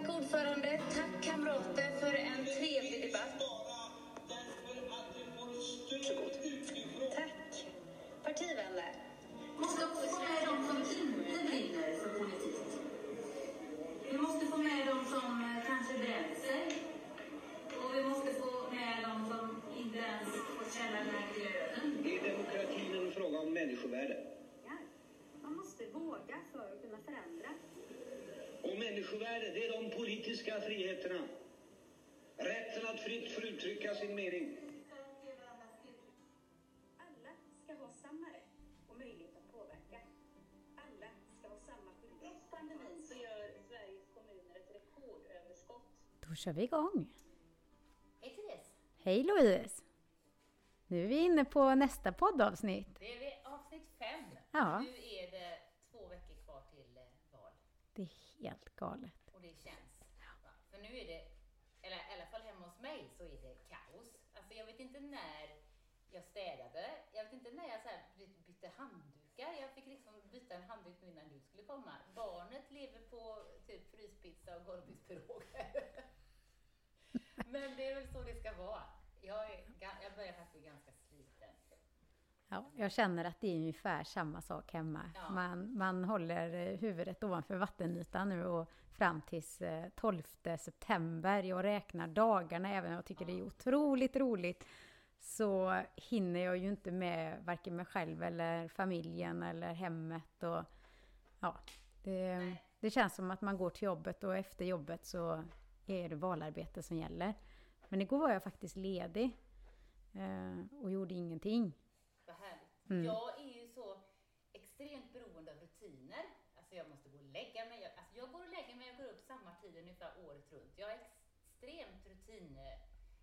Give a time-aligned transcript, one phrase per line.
[0.00, 3.49] Tack ordförande, tack kamrater för en trevlig debatt.
[46.30, 47.08] Då kör vi igång.
[48.20, 48.72] Hej Therese!
[49.02, 49.82] Hej Louise!
[50.86, 52.98] Nu är vi inne på nästa poddavsnitt.
[52.98, 54.24] Det är avsnitt fem.
[54.50, 54.78] Ja.
[54.78, 55.58] Nu är det
[55.90, 57.52] två veckor kvar till eh, val.
[57.92, 59.30] Det är helt galet.
[59.34, 60.04] Och det känns.
[60.70, 61.20] För nu är det,
[61.82, 64.16] eller i alla fall hemma hos mig, så är det kaos.
[64.34, 65.46] Alltså jag vet inte när
[66.10, 66.84] jag städade.
[67.12, 69.52] Jag vet inte när jag så bytte handdukar.
[69.60, 71.92] Jag fick liksom byta en handduk nu innan du skulle komma.
[72.14, 75.90] Barnet lever på typ fryspizza och golvbiffpiroger.
[77.52, 78.82] Men det är väl så det ska vara.
[79.20, 81.48] Jag, är, jag börjar faktiskt bli ganska sliten.
[82.48, 85.10] Ja, jag känner att det är ungefär samma sak hemma.
[85.14, 85.30] Ja.
[85.30, 90.22] Man, man håller eh, huvudet ovanför vattenytan nu och fram tills eh, 12
[90.58, 91.42] september.
[91.42, 94.66] Jag räknar dagarna, även om jag tycker det är otroligt roligt.
[95.18, 100.42] Så hinner jag ju inte med varken mig själv eller familjen eller hemmet.
[100.42, 100.64] Och,
[101.40, 101.56] ja,
[102.02, 105.44] det, det känns som att man går till jobbet och efter jobbet så
[105.86, 107.34] är det valarbete som gäller.
[107.90, 109.36] Men igår var jag faktiskt ledig
[110.14, 111.72] eh, och gjorde ingenting.
[112.26, 112.90] Vad härligt.
[112.90, 113.04] Mm.
[113.04, 114.00] Jag är ju så
[114.52, 116.24] extremt beroende av rutiner.
[116.56, 117.80] Alltså jag måste gå och lägga mig.
[117.82, 120.72] Jag, alltså jag går och lägger mig och går upp samma tid ungefär året runt.
[120.76, 121.00] Jag är
[121.40, 122.58] extremt rutin...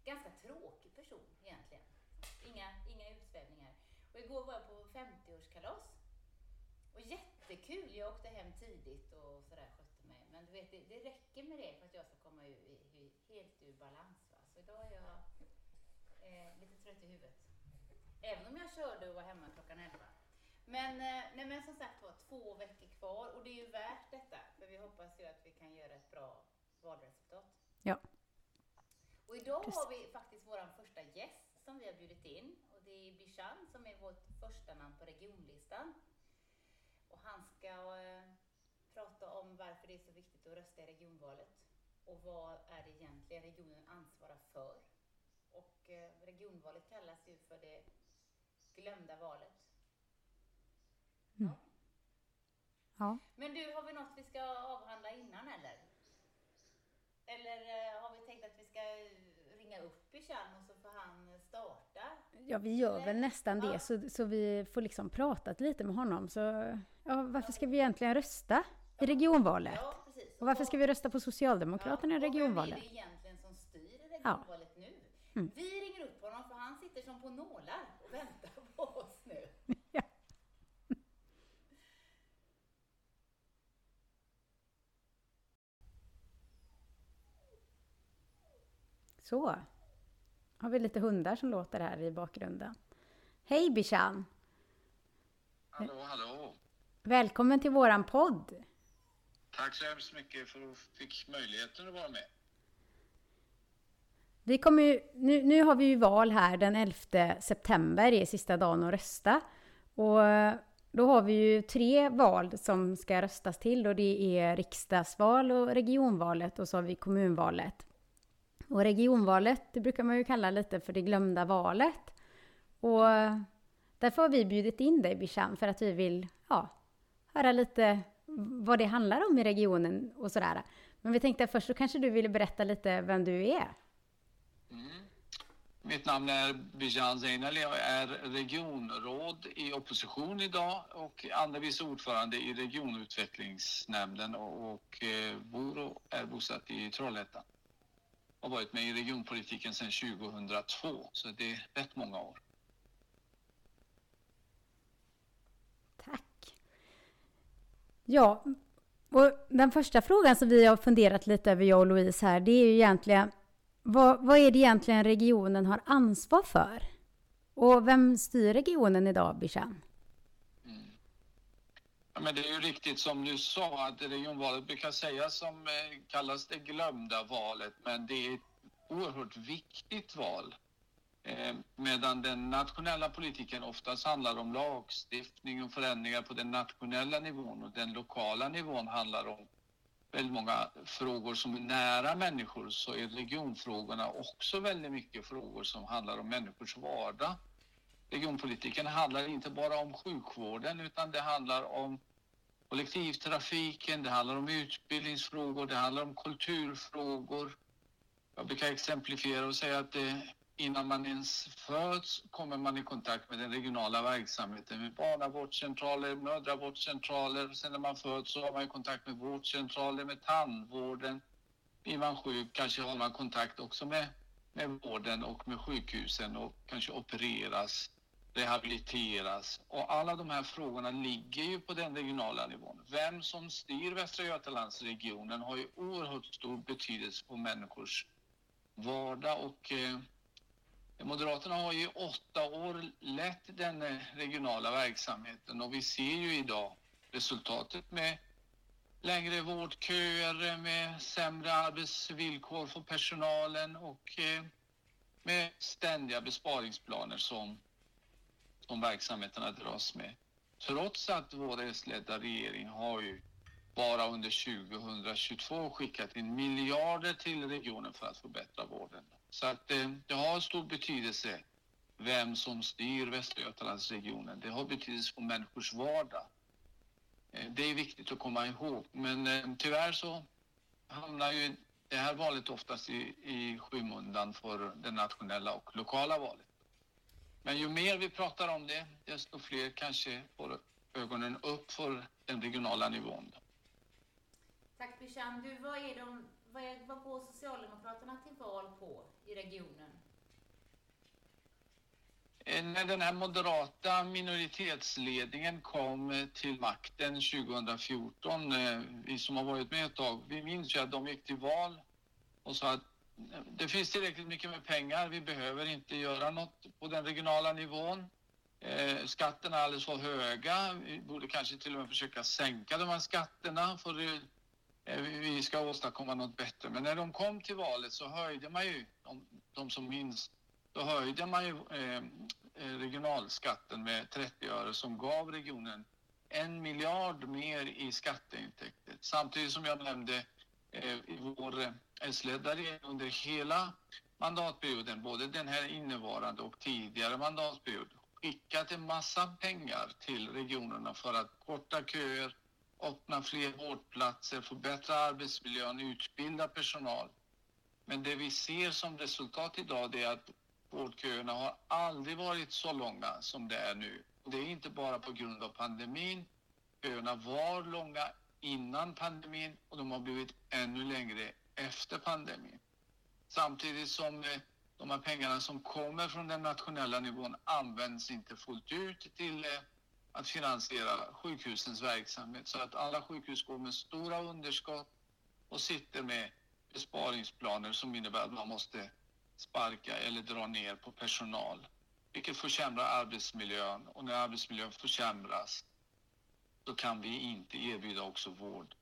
[0.06, 1.84] Ganska tråkig person egentligen.
[2.44, 3.74] Inga, inga utsvävningar.
[4.14, 5.84] Och igår var jag på 50-årskalas.
[6.96, 7.96] Och jättekul!
[7.96, 10.28] Jag åkte hem tidigt och sådär skötte mig.
[10.32, 13.62] Men du vet, det, det räcker med det för att jag ska komma ur, helt
[13.62, 14.17] ur balans.
[14.68, 15.20] Idag är jag
[16.30, 17.36] eh, lite trött i huvudet.
[18.22, 19.98] Även om jag körde och var hemma klockan 11.
[20.66, 24.12] Men, eh, nej men som sagt var, två veckor kvar och det är ju värt
[24.12, 24.38] detta.
[24.60, 26.44] För vi hoppas ju att vi kan göra ett bra
[26.82, 27.46] valresultat.
[27.82, 28.00] Ja.
[29.28, 29.80] Och idag Precis.
[29.80, 32.56] har vi faktiskt vår första gäst som vi har bjudit in.
[32.72, 35.94] Och det är Bishan som är vårt första namn på regionlistan.
[37.08, 38.24] Och han ska eh,
[38.94, 41.57] prata om varför det är så viktigt att rösta i regionvalet.
[42.08, 44.76] Och vad är det egentligen regionen ansvarar för?
[45.52, 47.84] Och eh, regionvalet kallas ju för det
[48.82, 49.54] glömda valet.
[51.36, 51.52] Ja.
[52.98, 53.18] Ja.
[53.36, 54.42] Men du, har vi något vi ska
[54.74, 55.78] avhandla innan eller?
[57.26, 58.80] Eller eh, har vi tänkt att vi ska
[59.58, 62.02] ringa upp Bishan och så får han starta?
[62.32, 63.72] Ja, vi gör väl nästan Ja.
[63.72, 66.30] det, så, så vi får liksom pratat lite med honom.
[66.30, 66.40] Så,
[67.04, 68.64] ja, varför ska vi egentligen rösta
[69.02, 69.74] i regionvalet?
[69.76, 70.40] Ja, precis.
[70.42, 72.78] Och varför ska vi rösta på Socialdemokraterna i och vem regionvalet?
[72.78, 74.94] är det egentligen som styr regionvalet nu?
[75.36, 75.52] Mm.
[75.56, 79.48] Vi ringer upp honom för han sitter som på nålar och väntar på oss nu.
[79.92, 80.02] Ja.
[89.24, 89.56] Så.
[90.58, 92.76] Har vi lite hundar som låter här i bakgrunden.
[93.44, 94.26] Hej Bishan!
[95.70, 96.54] Hallå, hallå.
[97.04, 98.64] Välkommen till våran podd!
[99.58, 102.24] Tack så hemskt mycket för att du fick möjligheten att vara med.
[104.44, 108.58] Vi kommer ju, nu, nu har vi ju val här den 11 september, är sista
[108.58, 109.42] dagen att rösta.
[109.96, 110.56] Och eh,
[110.92, 115.68] då har vi ju tre val som ska röstas till och det är riksdagsval och
[115.68, 117.88] regionvalet och så har vi kommunvalet.
[118.70, 122.14] Och regionvalet, det brukar man ju kalla lite för det glömda valet.
[122.80, 123.42] Och eh,
[123.98, 126.70] därför har vi bjudit in dig Bishan för att vi vill ja,
[127.34, 128.00] höra lite
[128.38, 130.64] vad det handlar om i regionen och sådär.
[131.02, 133.74] Men vi tänkte att först så kanske du ville berätta lite vem du är.
[134.72, 135.08] Mm.
[135.82, 137.62] Mitt namn är Bijan Zeinali.
[137.62, 145.38] Jag är regionråd i opposition idag och andre vice ordförande i regionutvecklingsnämnden och, och eh,
[145.38, 147.44] bor och är bosatt i Trollhättan.
[148.40, 152.42] Har varit med i regionpolitiken sedan 2002, så det är rätt många år.
[156.06, 156.54] Tack.
[158.10, 158.44] Ja,
[159.10, 162.52] och den första frågan som vi har funderat lite över, jag och Louise här, det
[162.52, 163.32] är ju egentligen
[163.84, 166.84] vad, vad är det egentligen regionen har ansvar för?
[167.54, 169.82] Och vem styr regionen idag, Bishan?
[170.66, 170.92] Mm.
[172.14, 175.98] Ja, men det är ju riktigt som du sa att regionvalet brukar sägas som eh,
[176.08, 178.42] kallas det glömda valet, men det är ett
[178.90, 180.56] oerhört viktigt val.
[181.28, 187.64] Eh, medan den nationella politiken oftast handlar om lagstiftning och förändringar på den nationella nivån
[187.64, 189.48] och den lokala nivån handlar om
[190.12, 195.84] väldigt många frågor som är nära människor så är regionfrågorna också väldigt mycket frågor som
[195.84, 197.34] handlar om människors vardag.
[198.10, 202.00] Regionpolitiken handlar inte bara om sjukvården utan det handlar om
[202.68, 207.58] kollektivtrafiken, det handlar om utbildningsfrågor, det handlar om kulturfrågor.
[208.36, 210.22] Jag brukar exemplifiera och säga att det,
[210.58, 217.54] innan man ens föds kommer man i kontakt med den regionala verksamheten med barnavårdscentraler, mödravårdscentraler.
[217.54, 221.22] Sen när man föds så har man kontakt med vårdcentraler, med tandvården.
[221.84, 224.08] Blir man sjuk kanske har man kontakt också med,
[224.54, 227.90] med vården och med sjukhusen och kanske opereras,
[228.34, 229.62] rehabiliteras.
[229.68, 232.82] Och alla de här frågorna ligger ju på den regionala nivån.
[232.90, 238.06] Vem som styr Västra Götalandsregionen har ju oerhört stor betydelse på människors
[238.76, 240.00] vardag och eh,
[241.04, 246.78] Moderaterna har ju åtta år lett den eh, regionala verksamheten och vi ser ju idag
[247.12, 248.18] resultatet med
[249.02, 254.44] längre vårdköer, med sämre arbetsvillkor för personalen och eh,
[255.24, 257.60] med ständiga besparingsplaner som,
[258.68, 260.16] som verksamheterna dras med.
[260.68, 263.22] Trots att vår S-ledda regering har ju
[263.76, 269.04] bara under 2022 skickat in miljarder till regionen för att förbättra vården.
[269.30, 271.40] Så att det, det har stor betydelse
[271.98, 274.40] vem som styr Västra Götalandsregionen.
[274.40, 276.26] Det har betydelse för människors vardag.
[277.32, 278.88] Eh, det är viktigt att komma ihåg.
[278.92, 280.24] Men eh, tyvärr så
[280.88, 281.56] hamnar ju
[281.88, 286.46] det här valet oftast i, i skymundan för det nationella och lokala valet.
[287.44, 290.60] Men ju mer vi pratar om det, desto fler kanske får
[290.94, 293.32] ögonen upp för den regionala nivån.
[294.78, 295.42] Tack Bishan.
[295.42, 296.28] Du, vad, är de,
[296.58, 299.92] vad, vad går Socialdemokraterna till val på i regionen?
[302.46, 309.44] Eh, när den här moderata minoritetsledningen kom eh, till makten 2014, eh, vi som har
[309.44, 311.82] varit med ett tag, vi minns ju att de gick till val
[312.44, 312.84] och sa att
[313.48, 318.06] det finns tillräckligt mycket med pengar, vi behöver inte göra något på den regionala nivån.
[319.06, 323.00] Skatterna är alldeles för höga, vi borde kanske till och med försöka sänka de här
[323.00, 323.94] skatterna för
[324.88, 326.70] Eh, vi ska åstadkomma något bättre.
[326.70, 330.32] Men när de kom till valet så höjde man ju, de, de som minns,
[330.74, 332.04] då höjde man ju eh,
[332.56, 335.86] eh regionalskatten med 30 öre som gav regionen
[336.30, 338.98] en miljard mer i skatteintäkter.
[339.02, 340.26] Samtidigt som jag nämnde
[340.72, 343.74] eh, i vår eh, S-ledda regering under hela
[344.18, 351.14] mandatperioden, både den här innevarande och tidigare mandatperiod, skickat en massa pengar till regionerna för
[351.14, 352.36] att korta köer,
[352.80, 357.10] öppna fler vårdplatser, förbättra arbetsmiljön, utbilda personal.
[357.86, 360.30] Men det vi ser som resultat idag är att
[360.70, 364.04] vårdköerna har aldrig varit så långa som det är nu.
[364.26, 366.26] Det är inte bara på grund av pandemin.
[366.82, 372.60] Köerna var långa innan pandemin och de har blivit ännu längre efter pandemin.
[373.28, 374.40] Samtidigt som eh,
[374.78, 379.50] de här pengarna som kommer från den nationella nivån används inte fullt ut till eh,
[380.18, 382.48] att finansiera sjukhusens verksamhet.
[382.48, 384.88] Så att alla sjukhus går med stora underskott
[385.50, 386.32] och sitter med
[386.74, 388.92] besparingsplaner som innebär att man måste
[389.36, 391.68] sparka eller dra ner på personal,
[392.14, 393.88] vilket försämrar arbetsmiljön.
[393.88, 395.66] Och när arbetsmiljön försämras
[396.66, 398.76] så kan vi inte erbjuda också vård.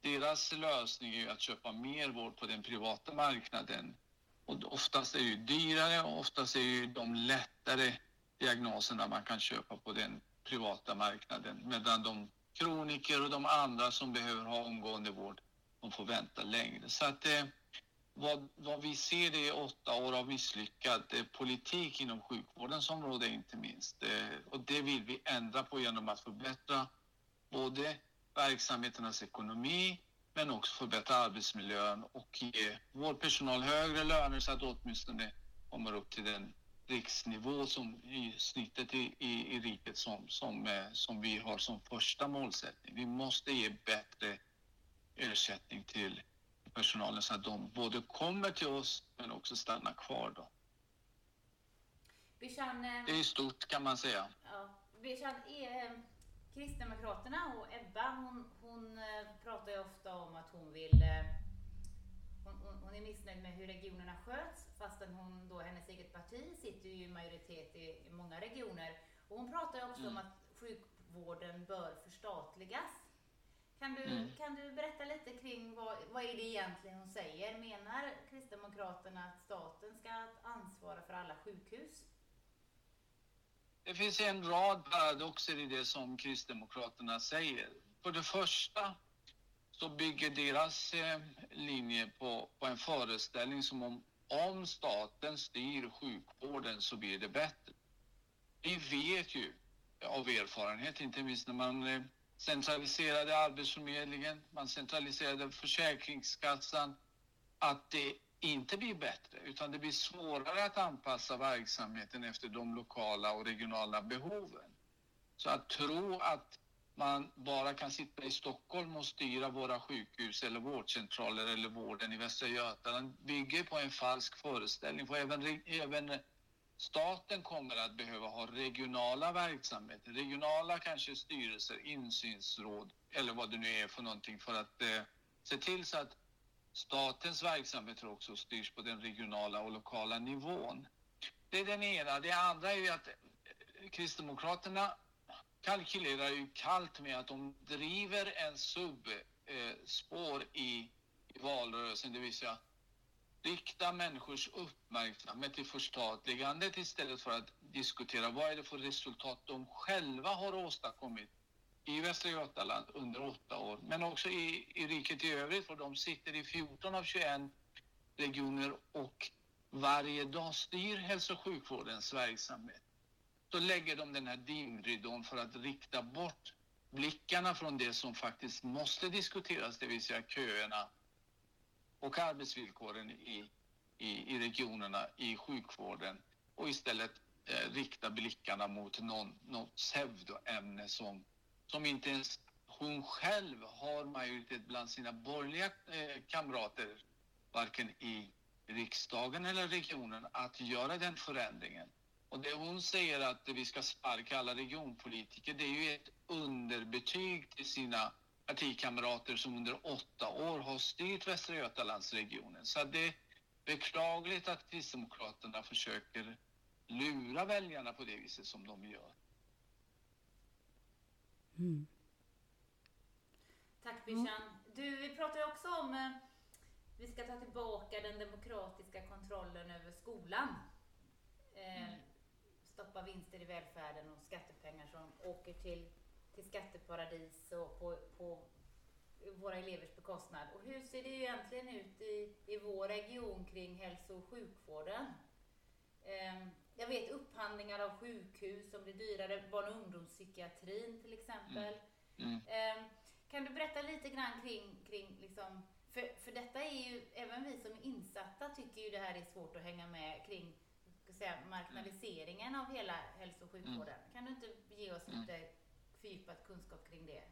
[0.00, 3.96] Deras lösning är att köpa mer vård på den privata marknaden.
[4.44, 7.92] Och oftast är det dyrare och oftast är det de lättare
[8.38, 14.12] diagnoserna man kan köpa på den privata marknaden medan de kroniker och de andra som
[14.12, 15.40] behöver ha omgående vård
[15.80, 16.88] de får vänta längre.
[16.88, 17.44] Så att eh,
[18.14, 23.28] vad, vad, vi ser det är åtta år av misslyckad eh, politik inom sjukvårdens område
[23.28, 24.02] inte minst.
[24.02, 26.86] Eh, och det vill vi ändra på genom att förbättra
[27.50, 27.96] både
[28.34, 30.00] verksamheternas ekonomi
[30.34, 35.32] men också förbättra arbetsmiljön och ge vårdpersonal högre löner så att åtminstone
[35.70, 36.54] kommer upp till den
[36.88, 41.80] riksnivå som i snittet i, i, i riket som, som, eh, som vi har som
[41.80, 42.94] första målsättning.
[42.94, 44.38] Vi måste ge bättre
[45.16, 46.22] ersättning till
[46.74, 50.32] personalen så att de både kommer till oss men också stannar kvar.
[50.36, 50.48] Då.
[52.40, 54.28] Bishan, eh, det är stort kan man säga.
[54.44, 54.68] Ja,
[55.02, 55.90] Bishan, eh,
[56.54, 59.00] Kristdemokraterna och Ebba hon, hon
[59.42, 61.04] pratar ju ofta om att hon vill
[62.64, 66.88] hon, hon, är missnöjd med hur regionerna sköts fastän hon då, hennes eget parti sitter
[66.88, 68.98] ju i majoritet i, i många regioner.
[69.28, 70.12] Och hon pratar ju också mm.
[70.12, 72.90] om att sjuk, sjukvården bör förstatligas.
[73.78, 74.32] Kan du, Mm.
[74.36, 77.58] kan du berätta lite kring vad, vad är det egentligen hon säger?
[77.58, 80.10] Menar Kristdemokraterna att staten ska
[80.42, 82.04] ansvara för alla sjukhus?
[83.82, 87.70] Det finns en rad paradoxer i det som Kristdemokraterna säger.
[88.02, 88.94] För det första
[89.80, 91.20] så bygger deras eh,
[91.50, 97.72] linje på, på en föreställning som om om staten styr sjukvården så blir det bättre.
[98.62, 99.52] Vi vet ju
[100.04, 102.02] av erfarenhet, inte minst när man eh,
[102.36, 106.96] centraliserade Arbetsförmedlingen, man centraliserade Försäkringskassan,
[107.58, 113.32] att det inte blir bättre utan det blir svårare att anpassa verksamheten efter de lokala
[113.32, 114.76] och regionala behoven.
[115.36, 116.58] Så att tro att
[116.98, 122.16] man bara kan sitta i Stockholm och styra våra sjukhus eller vårdcentraler eller vården i
[122.16, 125.06] Västra Götaland bygger på en falsk föreställning.
[125.06, 126.18] För även, även
[126.76, 133.68] staten kommer att behöva ha regionala verksamheter, regionala kanske styrelser, insynsråd eller vad det nu
[133.68, 135.02] är för någonting för att eh,
[135.42, 136.16] se till så att
[136.72, 140.88] statens verksamheter också styrs på den regionala och lokala nivån.
[141.50, 142.20] Det är den ena.
[142.20, 144.94] Det andra är ju att eh, Kristdemokraterna
[145.68, 150.90] kalkylerar ju kallt med att de driver en subspår eh, i,
[151.28, 152.58] i valrörelsen, det vill säga
[153.42, 159.66] rikta människors uppmärksamhet till förstatligandet istället för att diskutera vad är det för resultat de
[159.66, 161.28] själva har åstadkommit
[161.84, 165.96] i Västra Götaland under åtta år, men också i, i riket i övrigt, för de
[165.96, 167.40] sitter i 14 av 21
[168.16, 169.30] regioner och
[169.70, 172.82] varje dag styr hälso och sjukvårdens verksamhet.
[173.50, 176.54] Så lägger de den här dimridån för att rikta bort
[176.90, 180.88] blickarna från det som faktiskt måste diskuteras, det vill säga köerna
[182.00, 183.50] och arbetsvillkoren i,
[183.98, 186.22] i, i regionerna, i sjukvården
[186.54, 187.12] och istället
[187.44, 191.24] eh, rikta blickarna mot någon, något pseudoämne som,
[191.66, 197.02] som inte ens hon själv har majoritet bland sina borgerliga eh, kamrater,
[197.52, 198.30] varken i
[198.66, 201.88] riksdagen eller regionen, att göra den förändringen.
[202.28, 207.50] Och det hon säger att vi ska sparka alla regionpolitiker, det är ju ett underbetyg
[207.50, 208.12] till sina
[208.46, 212.66] partikamrater som under åtta år har styrt Västra Götalandsregionen.
[212.66, 213.14] Så det är
[213.64, 216.36] beklagligt att Kristdemokraterna försöker
[216.86, 219.12] lura väljarna på det viset som de gör.
[223.82, 224.42] Tack Bishan.
[224.74, 226.10] Du, vi pratar ju också om eh,
[226.98, 230.48] vi ska ta tillbaka den demokratiska kontrollen över skolan.
[231.54, 232.07] Eh,
[232.78, 235.90] stoppa vinster i välfärden och skattepengar som åker till,
[236.34, 238.38] till skatteparadis och på, på
[239.36, 240.48] våra elevers bekostnad.
[240.54, 245.06] Och hur ser det egentligen ut i, i vår region kring hälso och sjukvården?
[246.04, 251.74] Eh, jag vet upphandlingar av sjukhus som blir dyrare, barn och ungdomspsykiatrin till exempel.
[252.18, 252.40] Mm.
[252.46, 252.84] Eh,
[253.28, 257.58] kan du berätta lite grann kring, kring liksom, för, för detta är ju, även vi
[257.58, 260.54] som är insatta tycker ju det här är svårt att hänga med kring
[261.18, 263.98] säga, marknadiseringen av hela hälso och sjukvården.
[264.12, 264.46] Kan du inte
[264.76, 265.48] ge oss lite
[266.00, 267.24] fördjupad kunskap kring det?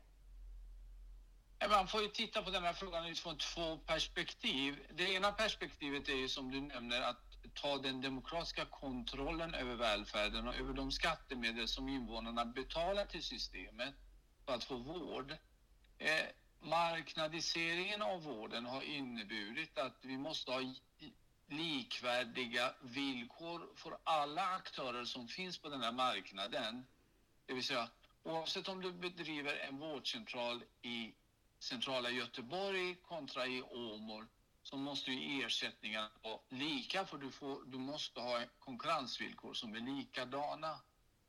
[1.69, 4.87] Man får ju titta på den här frågan utifrån två perspektiv.
[4.95, 10.49] Det ena perspektivet är ju som du nämner att ta den demokratiska kontrollen över välfärden
[10.49, 13.95] och över de skattemedel som invånarna betalar till systemet
[14.45, 15.37] för att få vård.
[15.99, 16.27] Eh,
[16.61, 20.61] marknadiseringen av vården har inneburit att vi måste ha
[21.49, 26.87] likvärdiga villkor för alla aktörer som finns på den här marknaden.
[27.47, 27.89] Det vill säga
[28.23, 31.15] oavsett om du bedriver en vårdcentral i
[31.59, 34.27] centrala Göteborg kontra i Åmål
[34.63, 39.81] så måste ju ersättningarna vara lika för du, får, du måste ha konkurrensvillkor som är
[39.81, 40.81] likadana.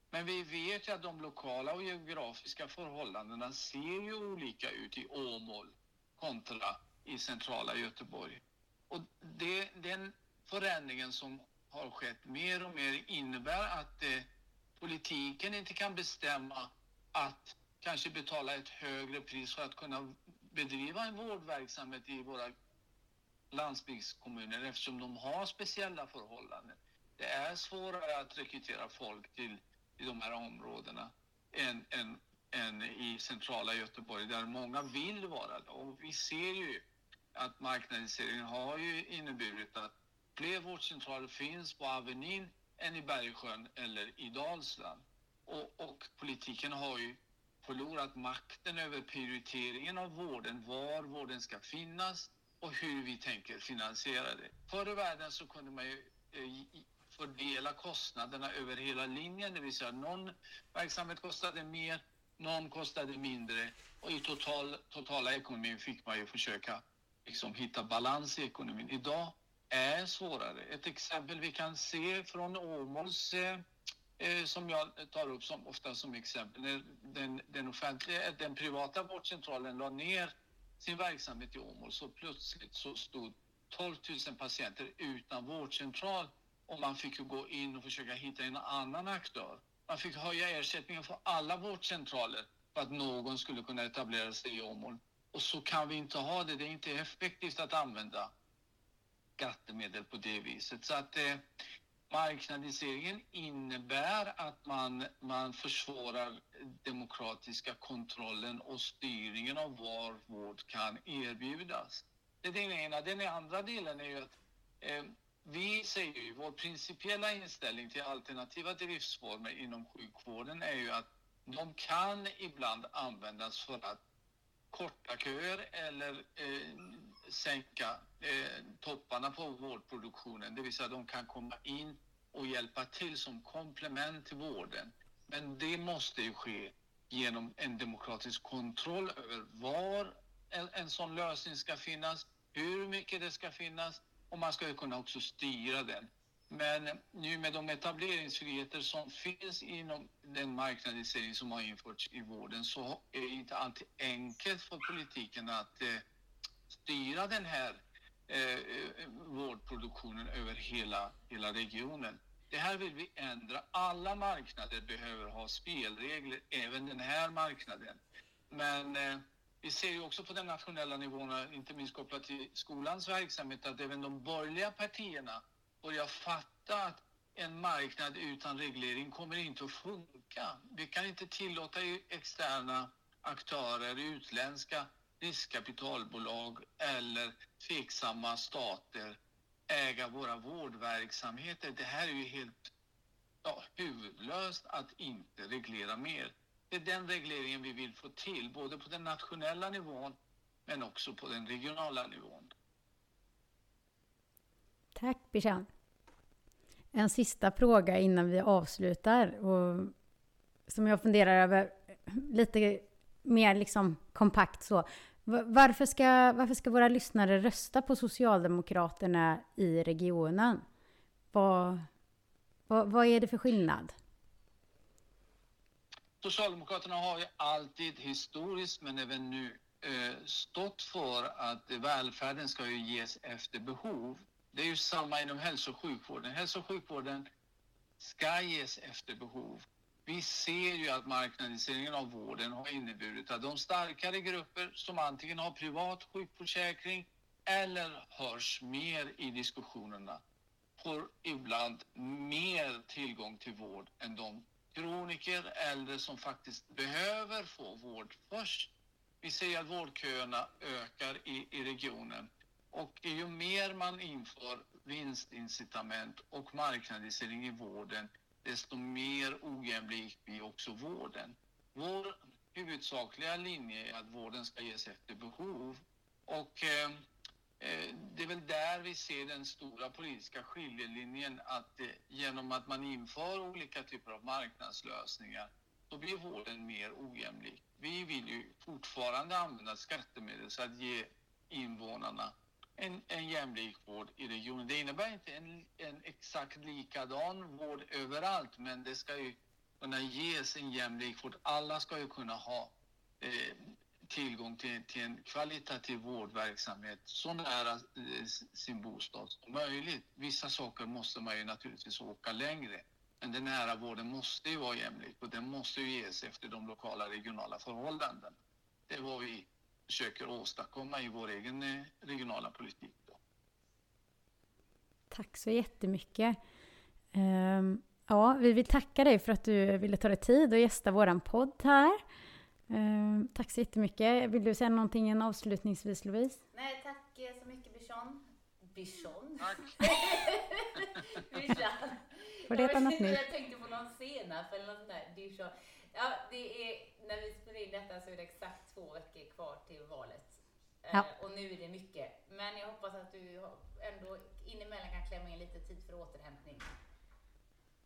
[0.09, 5.07] Men vi vet ju att de lokala och geografiska förhållandena ser ju olika ut i
[5.07, 5.71] Åmål
[6.15, 8.41] kontra i centrala Göteborg.
[8.87, 10.13] Och det, den
[10.49, 14.21] förändringen som har skett mer och mer innebär att eh,
[14.79, 16.69] politiken inte kan bestämma
[17.11, 20.13] att kanske betala ett högre pris för att kunna
[20.51, 22.51] bedriva en vårdverksamhet i våra
[23.49, 26.77] landsbygdskommuner eftersom de har speciella förhållanden.
[27.17, 29.57] Det är svårare att rekrytera folk till,
[29.97, 31.11] i de här områdena
[31.51, 32.19] än, än,
[32.51, 35.57] än i centrala Göteborg där många vill vara.
[35.57, 36.81] Och vi ser ju
[37.37, 39.93] att marknadiseringen har ju inneburit att
[40.37, 45.01] fler vårdcentraler finns på Avenyn än i Bergsjön eller i Dalsland.
[45.45, 47.15] Och, och politiken har ju
[47.65, 52.29] förlorat makten över prioriteringen av vården, var vården ska finnas
[52.59, 54.49] och hur vi tänker finansiera det.
[54.71, 59.75] Förr i världen så kunde man ju eh, fördela kostnaderna över hela linjen, det vill
[59.75, 60.31] säga någon
[60.73, 62.01] verksamhet kostade mer
[62.37, 66.81] någon kostade mindre och i total, totala ekonomin fick man ju försöka
[67.27, 68.89] liksom hitta balans i ekonomin.
[68.89, 69.33] Idag
[69.69, 70.61] är svårare.
[70.61, 73.59] Ett exempel vi kan se från Åmåls eh,
[74.17, 79.03] eh, som jag tar upp som, ofta som exempel, när den, den, offentliga, den privata
[79.03, 80.33] vårdcentralen la ner
[80.79, 83.33] sin verksamhet i Åmål så plötsligt så stod
[83.69, 83.95] 12
[84.27, 86.27] 000 patienter utan vårdcentral
[86.65, 89.59] och man fick ju gå in och försöka hitta en annan aktör.
[89.87, 94.61] Man fick höja ersättningen för alla vårdcentraler för att någon skulle kunna etablera sig i
[94.61, 94.97] Åmål.
[95.37, 96.55] Och så kan vi inte ha det.
[96.55, 98.31] Det är inte effektivt att använda
[99.35, 100.85] skattemedel på det viset.
[100.85, 101.35] Så att eh,
[102.11, 106.39] marknadiseringen innebär att man, man försvårar
[106.83, 112.05] demokratiska kontrollen och styrningen av var vård kan erbjudas.
[112.41, 113.01] Det är den ena.
[113.01, 114.37] Den andra delen är ju att
[114.79, 115.03] eh,
[115.43, 121.07] vi säger ju, vår principiella inställning till alternativa driftsformer inom sjukvården är ju att
[121.45, 124.06] de kan ibland användas för att
[124.69, 126.77] korta köer eller eh,
[127.29, 130.55] sänka eh, topparna på vårdproduktionen.
[130.55, 131.97] Det vill säga de kan komma in
[132.31, 134.93] och hjälpa till som komplement till vården.
[135.25, 136.71] Men det måste ju ske
[137.09, 140.13] genom en demokratisk kontroll över var
[140.49, 144.73] en, en sån lösning ska finnas, hur mycket det ska finnas och man ska ju
[144.73, 146.07] kunna också styra den.
[146.49, 152.63] Men nu med de etableringsfriheter som finns inom den marknadisering som har införts i vården
[152.63, 155.97] så är det inte alltid enkelt för politiken att eh,
[156.67, 157.81] styra den här
[158.27, 158.59] eh,
[159.25, 162.19] vårdproduktionen över hela, hela regionen.
[162.49, 163.63] Det här vill vi ändra.
[163.71, 167.99] Alla marknader behöver ha spelregler, även den här marknaden.
[168.49, 169.19] Men eh,
[169.61, 173.79] vi ser ju också på den nationella nivån, inte minst kopplat till skolans verksamhet, att
[173.79, 175.43] även de borgerliga partierna
[175.81, 177.03] och jag fattar att
[177.35, 180.57] en marknad utan reglering kommer inte att funka.
[180.71, 181.79] Vi kan inte tillåta
[182.09, 182.89] externa
[183.21, 184.85] aktörer, utländska
[185.19, 187.33] riskkapitalbolag eller
[187.67, 189.17] tveksamma stater
[189.67, 191.71] äga våra vårdverksamheter.
[191.71, 192.71] Det här är ju helt
[193.43, 196.33] ja, huvudlöst att inte reglera mer.
[196.69, 200.15] Det är den regleringen vi vill få till, både på den nationella nivån
[200.65, 202.46] men också på den regionala nivån.
[204.99, 205.65] Tack Bishan.
[206.91, 209.87] En sista fråga innan vi avslutar och
[210.67, 211.71] som jag funderar över
[212.29, 212.79] lite
[213.21, 214.83] mer liksom kompakt så.
[215.23, 220.61] Varför ska, varför ska våra lyssnare rösta på Socialdemokraterna i regionen?
[221.31, 221.79] Vad,
[222.67, 223.93] vad, vad är det för skillnad?
[226.23, 232.81] Socialdemokraterna har ju alltid historiskt, men även nu, eh, stått för att välfärden ska ju
[232.81, 234.17] ges efter behov.
[234.57, 236.31] Det är ju samma inom hälso och sjukvården.
[236.31, 237.29] Hälso och sjukvården
[237.97, 239.63] ska ges efter behov.
[240.05, 245.39] Vi ser ju att marknadiseringen av vården har inneburit att de starkare grupper som antingen
[245.39, 247.07] har privat sjukförsäkring
[247.45, 250.21] eller hörs mer i diskussionerna
[250.83, 251.83] får ibland
[252.29, 258.71] mer tillgång till vård än de kroniker, äldre som faktiskt behöver få vård först.
[259.21, 262.29] Vi ser att vårdköerna ökar i, i regionen
[262.77, 268.09] och ju mer man inför vinstincitament och marknadisering i vården,
[268.43, 271.35] desto mer ojämlik blir också vården.
[271.73, 272.15] Vår
[272.53, 275.77] huvudsakliga linje är att vården ska ges efter behov
[276.25, 276.91] och eh,
[277.59, 282.67] eh det är väl där vi ser den stora politiska skiljelinjen att eh, genom att
[282.67, 285.49] man inför olika typer av marknadslösningar
[285.87, 287.63] då blir vården mer ojämlik.
[287.77, 291.05] Vi vill ju fortfarande använda skattemedel så att ge
[291.49, 292.33] invånarna
[292.77, 294.67] en, en jämlik vård i regionen.
[294.67, 299.35] Det innebär inte en, en exakt likadan vård överallt, men det ska ju
[299.79, 301.35] kunna ges en jämlik vård.
[301.41, 302.71] Alla ska ju kunna ha
[303.19, 303.55] eh,
[304.07, 310.05] tillgång till, till, en kvalitativ vårdverksamhet så nära eh, sin bostad som möjligt.
[310.15, 312.81] Vissa saker måste man ju naturligtvis åka längre.
[313.19, 316.67] Men den nära vården måste ju vara jämlik och den måste ju ges efter de
[316.67, 318.33] lokala regionala förhållanden.
[318.87, 319.45] Det var vi
[319.87, 322.95] försöker åstadkomma i vår egen eh, regionala politik.
[323.07, 323.17] Då.
[325.09, 326.37] Tack så jättemycket.
[327.13, 330.91] Um, ja, vi vill tacka dig för att du ville ta dig tid och gästa
[330.91, 331.91] våran podd här.
[332.67, 334.29] Um, tack så jättemycket.
[334.29, 336.39] Vill du säga någonting avslutningsvis Louise?
[336.55, 336.97] Nej, tack
[337.39, 338.23] så mycket Bichon.
[338.75, 339.39] Bichon?
[339.39, 339.57] Tack!
[341.33, 341.89] Bichon.
[342.47, 343.11] Får det heta något nytt?
[343.11, 345.15] Jag tänkte på någon senap eller något sånt där.
[345.15, 345.49] Dijon.
[345.93, 346.75] Ja, det är,
[347.07, 350.41] när vi spelar in detta så är det exakt två veckor kvar till valet.
[350.81, 351.05] Eh, ja.
[351.21, 352.11] och nu är det mycket.
[352.29, 353.41] Men jag hoppas att du
[353.81, 356.61] ändå inemellan kan klämma in lite tid för återhämtning.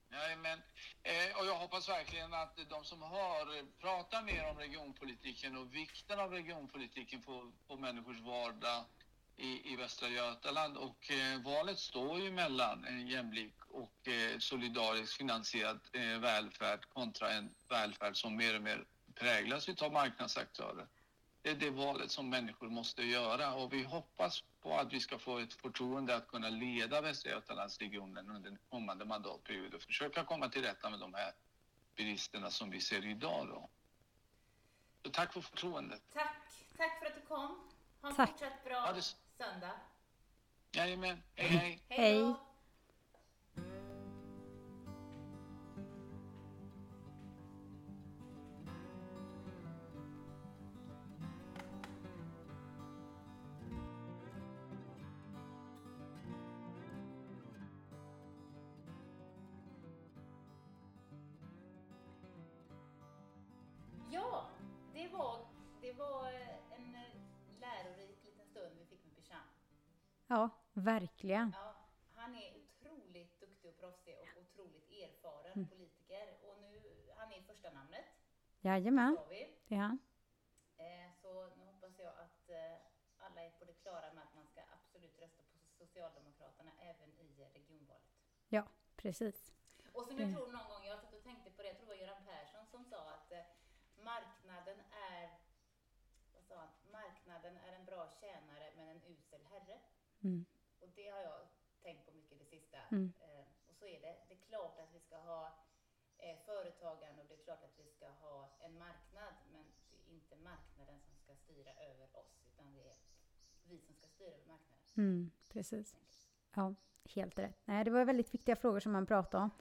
[0.09, 0.61] Ja, men,
[1.03, 6.19] eh, och jag hoppas verkligen att de som hör pratar mer om regionpolitiken och vikten
[6.19, 8.85] av regionpolitiken på, på människors vardag
[9.37, 10.77] i, i Västra Götaland.
[10.77, 17.31] Och eh, valet står ju mellan en jämlik och eh, solidariskt finansierad eh, välfärd kontra
[17.31, 18.85] en välfärd som mer och mer
[19.25, 20.87] präglas av marknadsaktörer.
[21.41, 25.19] Det är det valet som människor måste göra och vi hoppas på att vi ska
[25.19, 30.49] få ett förtroende att kunna leda Västra Götalandsregionen under den kommande mandatperioden och försöka komma
[30.49, 31.33] till rätta med de här
[31.95, 33.47] bristerna som vi ser idag.
[33.47, 33.69] Då.
[35.03, 36.01] Så tack för förtroendet.
[36.13, 36.35] Tack,
[36.77, 37.69] tack för att du kom.
[38.01, 38.29] Ha en Tack.
[38.29, 39.79] fortsatt bra Ja, det- söndag.
[40.71, 41.79] Jajamän, hej hej.
[41.89, 42.35] Hej.
[70.81, 71.51] Verkligen.
[71.57, 71.75] Ja,
[72.15, 75.67] han är otroligt duktig och proffsig och otroligt erfaren Mm.
[75.67, 76.37] politiker.
[76.43, 76.81] Och nu,
[77.17, 78.05] han är första namnet,
[78.61, 79.99] Jajamän, det är han.
[80.77, 82.77] Eh, så nu hoppas jag att eh,
[83.17, 87.45] alla är på det klara med att man ska absolut rösta på Socialdemokraterna även i
[87.53, 88.03] regionvalet.
[88.49, 89.53] Ja, precis.
[89.93, 90.35] Och som jag Mm.
[90.35, 92.65] tror någon gång, jag satt och tänkte på det, jag tror det var Göran Persson
[92.65, 93.43] som sa att eh,
[93.97, 95.29] marknaden är,
[96.33, 99.79] vad sa han, marknaden är en bra tjänare men en usel herre.
[100.23, 100.45] Mm.
[100.95, 101.47] Det har jag
[101.81, 102.77] tänkt på mycket det sista.
[102.91, 103.13] Mm.
[103.19, 104.15] Eh, och så är det.
[104.27, 105.53] Det är klart att vi ska ha
[106.17, 110.13] eh, företagande och det är klart att vi ska ha en marknad, men det är
[110.13, 112.95] inte marknaden som ska styra över oss, utan det är
[113.63, 114.81] vi som ska styra över marknaden.
[114.97, 115.97] Mm, precis.
[116.55, 116.75] Ja,
[117.15, 117.61] helt rätt.
[117.65, 119.51] Nej, det var väldigt viktiga frågor som man pratade om.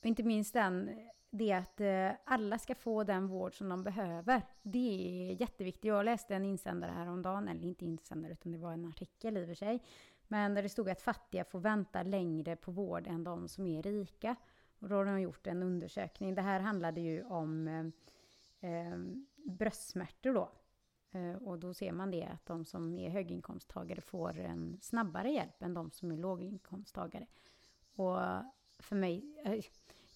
[0.00, 4.42] Och inte minst den, det att eh, alla ska få den vård som de behöver.
[4.62, 5.84] Det är jätteviktigt.
[5.84, 9.48] Jag läste en insändare häromdagen, eller inte insändare utan det var en artikel i och
[9.48, 9.82] för sig.
[10.28, 13.82] Men där det stod att fattiga får vänta längre på vård än de som är
[13.82, 14.36] rika.
[14.78, 16.34] Och då har de gjort en undersökning.
[16.34, 17.86] Det här handlade ju om eh,
[18.70, 18.98] eh,
[19.34, 20.50] bröstsmärtor då.
[21.18, 25.62] Eh, Och då ser man det att de som är höginkomsttagare får en snabbare hjälp
[25.62, 27.26] än de som är låginkomsttagare.
[27.96, 28.18] Och
[28.78, 29.64] för mig, eh,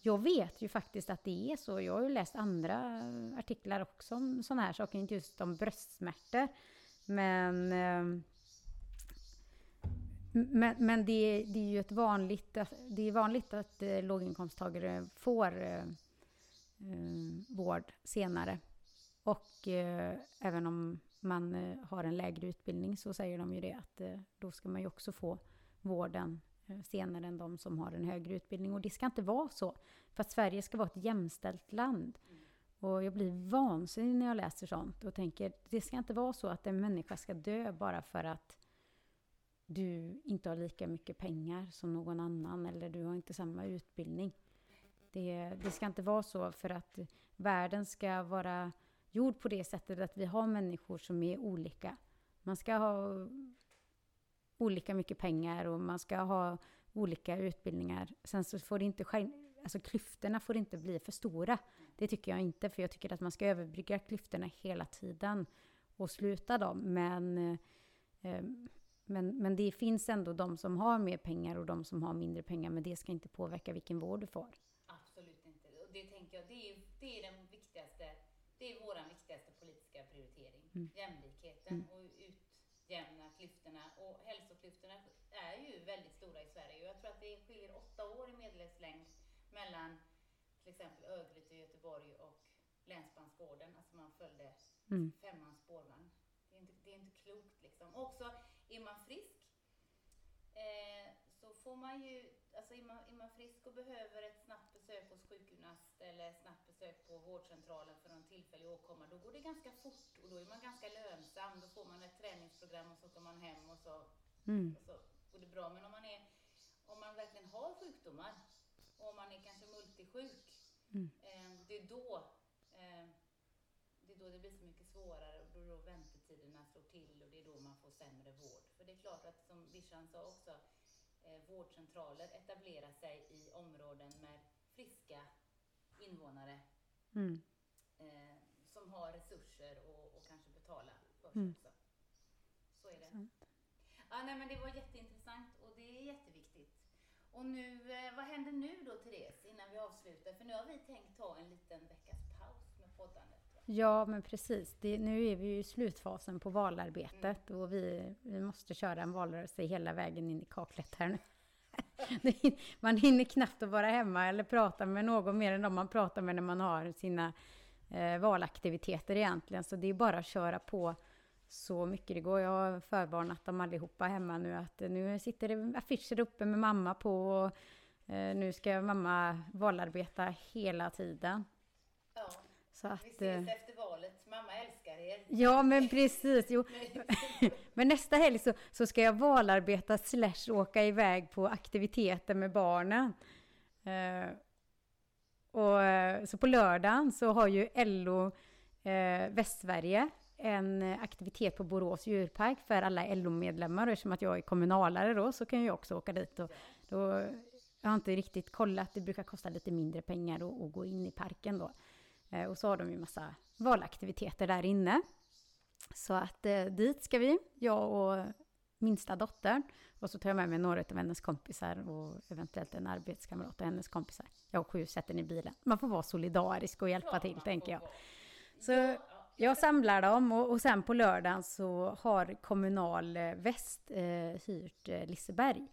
[0.02, 1.80] jag vet ju faktiskt att det är så.
[1.80, 3.02] Jag har ju läst andra
[3.38, 6.48] artiklar också om sådana här saker, inte just om bröstsmärtor.
[7.04, 8.22] Men, ehm,
[10.32, 12.58] men, men det, det är ju ett vanligt,
[12.88, 15.84] det är vanligt att eh, låginkomsttagare får eh,
[16.80, 18.58] eh, vård senare.
[19.22, 23.72] Och eh, även om man eh, har en lägre utbildning så säger de ju det
[23.72, 25.38] att eh, då ska man ju också få
[25.80, 28.72] vården Eh, senare än de som har en högre utbildning.
[28.72, 29.74] Och det ska inte vara så.
[30.12, 32.18] För att Sverige ska vara ett jämställt land.
[32.78, 36.48] Och jag blir vansinnig när jag läser sånt och tänker det ska inte vara så
[36.48, 38.56] att en människa ska dö bara för att
[39.66, 44.32] du inte har lika mycket pengar som någon annan eller du har inte samma utbildning.
[45.10, 46.98] Det, det ska inte vara så för att
[47.36, 48.72] världen ska vara
[49.10, 51.96] gjord på det sättet att vi har människor som är olika.
[52.42, 53.28] Man ska ha
[54.60, 56.58] olika mycket pengar och man ska ha
[56.92, 58.08] olika utbildningar.
[58.24, 59.30] Sen så får det inte ske-
[59.62, 61.58] alltså klyftorna får inte bli för stora.
[61.96, 65.46] Det tycker jag inte, för jag tycker att man ska överbrygga klyftorna hela tiden
[65.96, 66.78] och sluta dem.
[66.78, 67.38] Men,
[68.20, 68.42] eh,
[69.04, 72.42] men, men det finns ändå de som har mer pengar och de som har mindre
[72.42, 74.46] pengar, men det ska inte påverka vilken vård du får.
[74.86, 75.68] Absolut inte.
[75.68, 78.04] Och det tänker jag, det är, det är den viktigaste,
[78.58, 80.64] det är vår viktigaste politiska prioritering.
[80.74, 80.90] Mm.
[80.96, 83.84] Jämlikheten och utjämna klyftorna.
[83.96, 84.94] Och hälsoklyftorna
[85.30, 86.80] är ju väldigt stora i Sverige.
[86.80, 89.06] Och jag tror att det skiljer åtta år i medellivslängd
[89.52, 89.98] mellan
[90.62, 92.38] till exempel Örgryte Göteborg och
[92.84, 93.76] Länsbansgården.
[93.76, 94.54] Alltså man följde
[94.90, 95.12] Mm.
[95.20, 96.10] femmans spårvagn.
[96.50, 97.94] Det är inte, det är inte klokt liksom.
[97.94, 98.32] Och också,
[98.68, 99.40] är man frisk
[100.54, 104.72] eh, så får man ju, alltså är man, är man frisk och behöver ett snabbt
[104.72, 109.40] besök hos sjukgymnast eller snabbt besök på vårdcentralen för någon tillfällig åkomma, då går det
[109.40, 111.60] ganska fort och då är man ganska lönsam.
[111.60, 114.04] Då får man ett träningsprogram och så åker man hem och så,
[114.46, 114.76] Mm.
[114.76, 114.92] och så
[115.32, 115.68] går det bra.
[115.68, 116.20] Men om man, är,
[117.52, 118.34] har sjukdomar
[118.98, 121.10] och om man är kanske multisjuk, Mm.
[121.22, 122.16] eh, det är då
[122.72, 123.08] eh,
[124.06, 127.30] det är då det blir så mycket svårare och då, då väntetiderna slår till och
[127.30, 128.62] det är då man får sämre vård.
[128.76, 130.50] För det är klart att som Bishan sa också,
[131.22, 134.40] eh, vårdcentraler etablerar sig i områden med
[134.74, 135.26] friska
[135.98, 136.60] invånare
[137.14, 137.42] Mm.
[138.72, 141.50] som har resurser och, och kanske betala för sig Mm.
[141.50, 141.68] också.
[142.82, 143.10] Så är det.
[143.10, 143.32] Sant.
[144.10, 144.89] Ja, nej, men det var jätteintressant
[147.40, 150.32] och nu, eh, vad händer nu då Therese, innan vi avslutar?
[150.32, 153.38] För nu har vi tänkt ta en liten veckas paus med poddandet.
[153.64, 154.76] Ja, men precis.
[154.80, 159.12] Det, nu är vi ju i slutfasen på valarbetet och vi, vi måste köra en
[159.12, 161.18] valrörelse hela vägen in i kaklet här nu.
[162.80, 166.22] Man hinner knappt att vara hemma eller prata med någon mer än de man pratar
[166.22, 167.32] med när man har sina
[167.90, 169.64] eh, valaktiviteter egentligen.
[169.64, 170.94] Så det är bara att köra på
[171.50, 172.40] så mycket det går.
[172.40, 176.94] Jag har förvarnat dem allihopa hemma nu att nu sitter det affischer uppe med mamma
[176.94, 177.46] på och
[178.14, 181.44] eh, nu ska mamma valarbeta hela tiden.
[182.14, 182.30] Ja,
[182.72, 184.26] Så vi att, ses eh, efter valet.
[184.30, 185.24] Mamma älskar er.
[185.28, 186.46] Ja, men precis.
[186.48, 186.64] Jo.
[187.74, 193.12] Men nästa helg så, så ska jag valarbeta slash åka iväg på aktiviteter med barnen.
[193.84, 194.30] Eh,
[195.50, 198.26] och, så på lördagen så har ju LO
[198.82, 200.10] eh, Västsverige
[200.42, 203.86] en eh, aktivitet på Borås djurpark för alla LO-medlemmar.
[203.86, 206.38] Eftersom att jag är kommunalare då så kan jag också åka dit.
[206.40, 206.50] Och
[206.88, 206.98] då,
[207.80, 211.06] jag har inte riktigt kollat, det brukar kosta lite mindre pengar att, att gå in
[211.06, 211.70] i parken då.
[212.30, 215.02] Eh, Och så har de ju massa valaktiviteter där inne.
[215.94, 218.26] Så att eh, dit ska vi, jag och
[218.78, 219.62] minsta dottern.
[220.00, 223.64] Och så tar jag med mig några av hennes kompisar och eventuellt en arbetskamrat och
[223.64, 224.26] hennes kompisar.
[224.50, 225.54] Jag och sju sätter i bilen.
[225.62, 227.80] Man får vara solidarisk och hjälpa till, tänker jag.
[228.60, 228.96] Så
[229.36, 234.88] jag samlar dem och, och sen på lördagen så har Kommunal eh, Väst eh, hyrt
[234.88, 235.68] eh, Liseberg.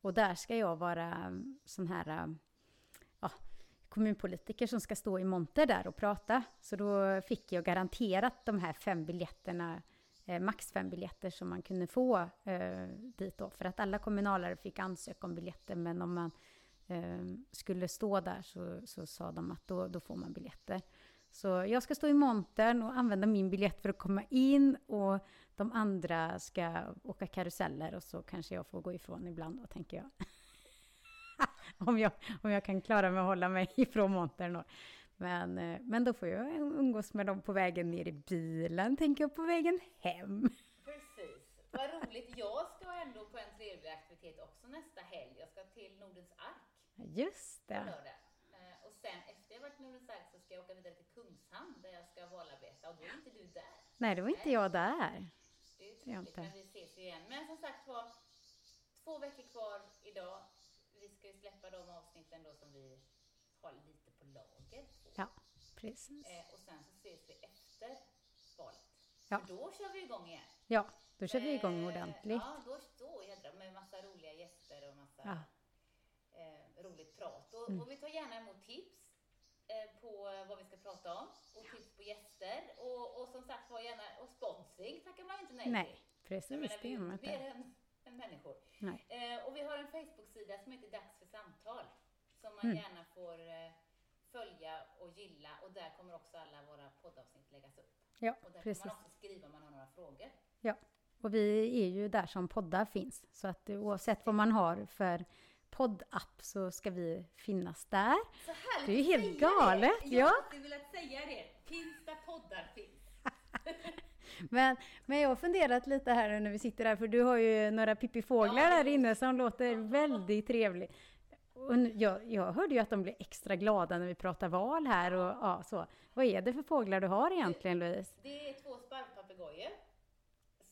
[0.00, 2.26] Och där ska jag vara mm, sån här eh,
[3.20, 3.30] ja,
[3.88, 6.42] kommunpolitiker som ska stå i monter där och prata.
[6.60, 9.82] Så då fick jag garanterat de här fem biljetterna,
[10.24, 13.50] eh, max fem biljetter som man kunde få eh, dit då.
[13.50, 16.30] För att alla kommunalare fick ansöka om biljetter, men om man
[16.86, 20.82] eh, skulle stå där så, så sa de att då, då får man biljetter.
[21.30, 25.18] Så jag ska stå i montern och använda min biljett för att komma in och
[25.56, 29.96] de andra ska åka karuseller och så kanske jag får gå ifrån ibland då, tänker
[29.96, 30.10] jag.
[31.88, 32.12] om, jag
[32.42, 34.64] om jag kan klara mig att hålla mig ifrån montern då.
[35.16, 39.24] Men, eh, men då får jag umgås med dem på vägen ner i bilen, tänker
[39.24, 40.48] jag, på vägen hem.
[40.84, 41.42] Precis.
[41.70, 42.34] Vad roligt.
[42.36, 45.36] Jag ska ändå på en trevlig aktivitet också nästa helg.
[45.38, 46.62] Jag ska till Nordens ark
[46.96, 47.78] Just på det.
[47.80, 48.18] lördag.
[48.52, 51.09] Eh, Och sen efter jag varit i Nordens ark så ska jag åka vidare till
[51.50, 53.74] Kungshamn där jag ska valarbeta och då är inte du där.
[53.96, 55.30] Nej, det var inte jag där.
[55.78, 56.40] Det är är inte.
[56.40, 57.22] men vi ses ju igen.
[57.28, 58.10] Men som sagt var,
[59.04, 60.42] två veckor kvar idag.
[61.00, 63.00] Vi ska ju släppa de avsnitten då som vi
[63.62, 64.82] har lite på lager.
[64.82, 65.10] på.
[65.16, 65.26] Ja,
[65.76, 66.26] precis.
[66.26, 67.98] Eh, och sen så ses vi efter
[68.58, 68.80] valet.
[69.28, 69.38] Ja.
[69.40, 70.44] För då kör vi igång igen.
[70.66, 70.86] Ja,
[71.18, 72.42] då kör vi igång Eh, ordentligt.
[72.42, 75.38] Ja, då, då jädrar med massa roliga gäster och massa Ja.
[76.40, 77.54] eh, roligt prat.
[77.54, 77.80] Och, Mm.
[77.82, 79.12] och vi tar gärna emot tips
[79.66, 81.14] eh, på vad vi ska prata
[81.80, 82.58] tips på gäster.
[82.78, 86.02] Och, och som sagt var gärna, och sponsring tackar man ju inte nej, Nej, till.
[86.22, 87.46] Jag precis, menar, det vi är gör man inte mer inte.
[87.50, 88.54] än, än människor.
[88.78, 89.06] Nej.
[89.08, 91.84] Eh, och vi har en Facebook-sida som heter Dags för samtal.
[92.40, 92.76] Som man Mm.
[92.76, 93.70] gärna får eh,
[94.32, 95.48] följa och gilla.
[95.62, 97.90] Och där kommer också alla våra poddavsnitt läggas upp.
[98.18, 98.82] Ja, Och där precis.
[98.82, 100.30] kan man också skriva om man har några frågor.
[100.60, 100.74] Ja,
[101.20, 103.24] och vi är ju där som poddar finns.
[103.32, 105.24] Så att oavsett vad man har för
[105.70, 108.16] poddapp så ska vi finnas där.
[108.46, 110.08] Så härligt Det är ju helt galet, Det.
[110.08, 110.26] Jag ja.
[110.26, 111.44] har alltid velat säga det.
[111.70, 113.00] Finns där poddar finns.
[114.50, 117.70] Men, men jag har funderat lite här när vi sitter där, för du har ju
[117.70, 120.92] några pippifåglar Ja, där inne som låter väldigt trevligt.
[121.52, 125.12] Och jag, jag hörde ju att de blir extra glada när vi pratar val här
[125.12, 125.86] och ja, så.
[126.14, 128.12] Vad är det för fåglar du har egentligen Louise?
[128.22, 129.70] Det är två sparvpapegojor.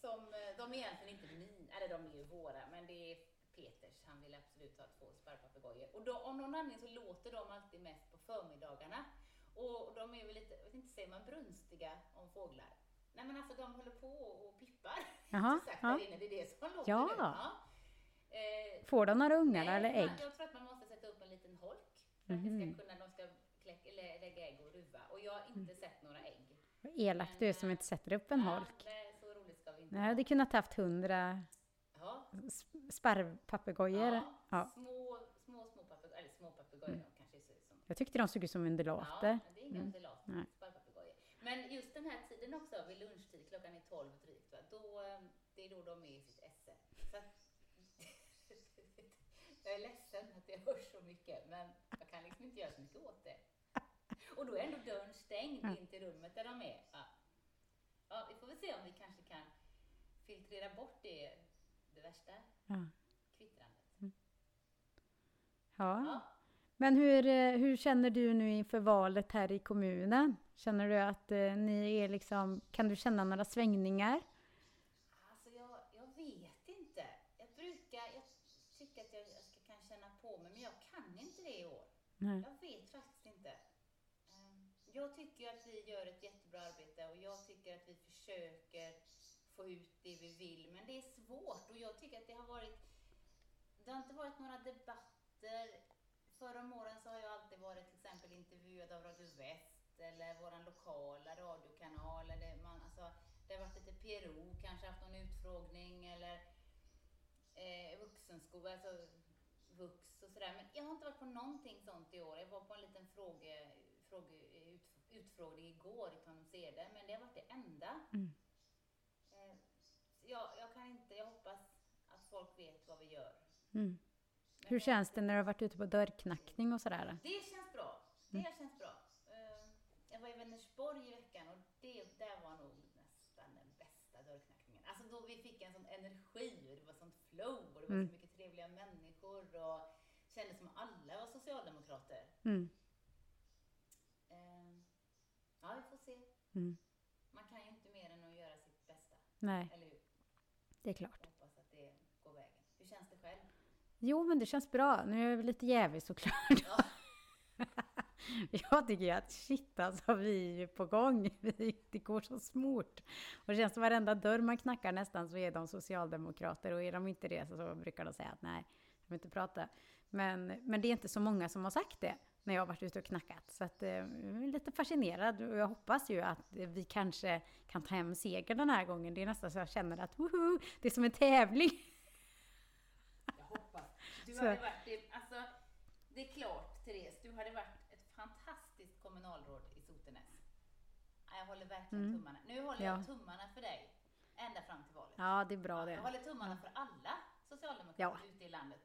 [0.01, 3.17] Som, eh, de är egentligen inte min, eller de är ju våra, men det är
[3.57, 3.97] Peters.
[4.07, 5.89] Han vill absolut ha två sparvpapegojor.
[5.97, 9.05] Och då, av någon anledning så låter de alltid mest på förmiddagarna.
[9.59, 12.73] Och de är väl lite, jag vet inte, säger man brunstiga om fåglar?
[13.15, 14.99] Nej men alltså de håller på och pippar.
[15.31, 15.89] Jaha, sagt, ja.
[15.89, 17.11] där inne, det är det som låter Ja.
[17.19, 17.51] Ja.
[18.31, 20.11] Eh, Får de några ungar Nej, eller ägg?
[20.21, 21.79] Jag tror att man måste sätta upp en liten holk
[22.27, 22.59] för att Mhm.
[22.69, 23.23] det ska kunna, de ska
[23.63, 23.85] kläck,
[24.21, 24.99] lägga ägg och ruva.
[25.11, 26.57] Och jag har inte sett några ägg.
[26.81, 28.85] Vad elak du är som inte sätter upp en Ja, holk.
[28.85, 30.09] nej, så roligt ska vi inte Jag ha.
[30.09, 31.43] hade kunnat haft hundra
[32.01, 32.31] Ja,
[32.91, 34.15] sparvpapegojor.
[34.15, 34.67] ja, Ja.
[34.67, 37.01] små, små, små papegojor, eller små papegojor, Mm.
[37.89, 39.29] Jag tyckte de såg ut som undulater.
[39.45, 39.87] Ja, det är inga Mm.
[39.87, 41.15] undulater, sparvpapegojor.
[41.41, 44.59] Men just den här tiden också, vid lunchtid, klockan är 12 drygt, va?
[44.71, 45.21] Då, eh,
[45.55, 46.75] det är då de är i sitt esse.
[47.11, 47.25] Så att,
[49.65, 52.81] jag är ledsen att jag hör så mycket, men jag kan liksom inte göra så
[52.81, 53.37] mycket åt det.
[54.37, 56.81] Och då är ändå dörren stängd in till rummet där de är.
[56.93, 57.05] Ja.
[58.09, 59.43] Ja, vi får väl se om vi kanske kan
[60.27, 61.39] filtrera bort det,
[61.95, 62.33] det värsta
[62.67, 62.85] Ja.
[63.37, 63.79] kvittrandet.
[63.99, 64.11] Ja.
[65.77, 66.21] Ja.
[66.81, 70.37] Men hur, eh, hur känner du nu inför valet här i kommunen?
[70.55, 74.21] Känner du att eh, ni är liksom, kan du känna några svängningar?
[75.31, 77.05] Alltså jag, jag vet inte.
[77.39, 78.23] Jag brukar, jag
[78.79, 80.39] tycker att jag, jag ska, kan känna på
[82.19, 82.43] Nej.
[82.47, 83.51] Jag vet faktiskt inte.
[84.35, 88.93] Ehm, Jag tycker att vi gör ett jättebra arbete och jag tycker att vi försöker
[89.57, 90.71] få ut det vi vill.
[90.75, 92.79] Men det är svårt och jag tycker att det har varit...
[93.85, 95.65] Det har inte varit några debatter.
[96.39, 100.41] Förra om åren så har jag alltid varit till exempel intervjuad av Radio Väst eller
[100.41, 102.31] vår lokala radiokanal.
[102.31, 103.11] Eller man, alltså,
[103.47, 106.37] det har varit lite PRO, kanske haft någon utfrågning eller
[107.55, 109.07] eh, vuxenskola, alltså
[109.69, 110.53] vux och sådär.
[110.57, 112.39] Men jag har inte varit på någonting sånt i år.
[112.39, 113.71] Jag var på en liten fråge,
[114.09, 114.37] fråge,
[114.73, 118.01] ut, utfrågning igår i Tanumsede, men det har varit det enda.
[118.13, 118.35] Mm.
[119.33, 119.57] Eh,
[120.23, 121.61] jag, jag kan inte, jag hoppas
[122.09, 123.33] att folk vet vad vi gör.
[123.75, 123.99] Mm.
[124.69, 127.19] Hur känns det när du har varit ute på dörrknackning och sådär?
[127.23, 128.03] Det känns bra.
[128.31, 129.03] Det känns bra.
[129.27, 129.69] Eh,
[130.11, 134.83] Jag var i Vänersborg i veckan och det där var nog nästan den bästa dörrknackningen.
[134.87, 137.95] Alltså då vi fick en sån energi och det var sånt flow och det var
[137.97, 138.09] Mm.
[138.09, 139.81] så mycket trevliga människor och
[140.35, 142.27] kändes som alla var socialdemokrater.
[142.45, 142.71] Mm.
[144.29, 144.79] Eh,
[145.61, 146.19] Ja, vi får se.
[146.55, 146.77] Mm.
[147.31, 150.01] Man kan ju inte mer än att göra sitt bästa, Nej, eller hur?
[150.83, 151.29] det är klart.
[151.41, 152.51] Jag hoppas att det går vägen.
[152.79, 153.41] Hur känns det själv?
[153.99, 155.05] Jo, men det känns bra.
[155.07, 156.65] Nu är jag lite jävig såklart.
[156.67, 156.85] Ja.
[158.71, 161.31] Jag tycker ju att shit alltså, vi är på gång.
[161.91, 163.01] Det går så smort.
[163.37, 166.93] Och det känns som varenda dörr man knackar nästan så är de socialdemokrater och är
[166.93, 168.65] de inte det så, så brukar de säga att nej,
[169.03, 169.69] jag vill inte prata.
[170.11, 172.83] Men, men det är inte så många som har sagt det när jag har varit
[172.83, 173.51] ute och knackat.
[173.51, 177.83] Så att, eh, jag är lite fascinerad och jag hoppas ju att vi kanske kan
[177.83, 179.15] ta hem seger den här gången.
[179.15, 181.71] Det är nästan så jag känner att woho, det är som en tävling.
[184.45, 184.55] Jag.
[184.59, 185.35] Du hade varit, det, alltså,
[186.15, 190.23] det är klart Therese, du hade varit ett fantastiskt kommunalråd i Sotenäs.
[191.31, 192.39] Ja, Jag håller verkligen tummarna.
[192.47, 192.97] Nu håller Ja.
[192.97, 193.95] jag tummarna för dig
[194.37, 195.15] ända fram till valet.
[195.17, 195.97] Ja, det är bra Jag det.
[196.03, 197.15] håller tummarna för alla
[197.49, 198.17] socialdemokrater Ja.
[198.35, 198.81] ute i landet.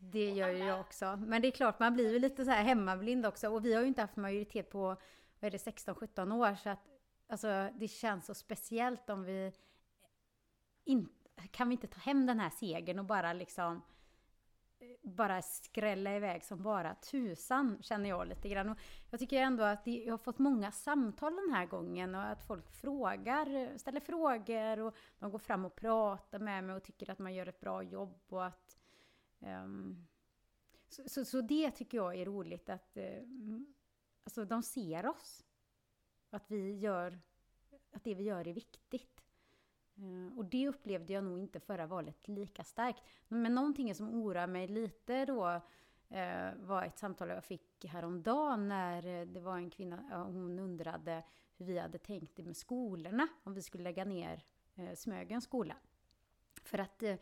[0.00, 1.16] Det Och gör ju jag också.
[1.16, 3.48] Men det är klart, man blir ju lite så här hemmablind också.
[3.48, 4.96] Och vi har ju inte haft majoritet på, vad
[5.40, 6.54] är det, 16-17 år.
[6.54, 6.78] Så att,
[7.28, 9.52] alltså, det känns så speciellt om vi...
[10.84, 11.08] In,
[11.50, 13.82] kan vi inte ta hem den här segern och bara liksom...
[15.02, 18.68] Bara skrälla iväg som bara tusan, känner jag lite grann.
[18.68, 18.78] Och
[19.10, 22.70] jag tycker ändå att jag har fått många samtal den här gången och att folk
[22.70, 27.34] frågar, ställer frågor och de går fram och pratar med mig och tycker att man
[27.34, 28.78] gör ett bra jobb och att
[29.40, 30.06] Um,
[30.88, 33.22] så, så, så det tycker jag är roligt att eh,
[34.24, 35.44] alltså de ser oss.
[36.30, 37.18] Att vi gör,
[37.92, 39.17] att det vi gör är viktigt.
[40.48, 43.02] Och det upplevde jag nog inte förra valet lika starkt.
[43.28, 45.60] Men någonting som oroar mig lite då
[46.08, 51.22] eh, var ett samtal jag fick häromdagen när eh, det var en kvinna, hon undrade
[51.56, 55.76] hur vi hade tänkt det med skolorna, om vi skulle lägga ner eh, Smögens skola.
[56.62, 57.16] För att eh,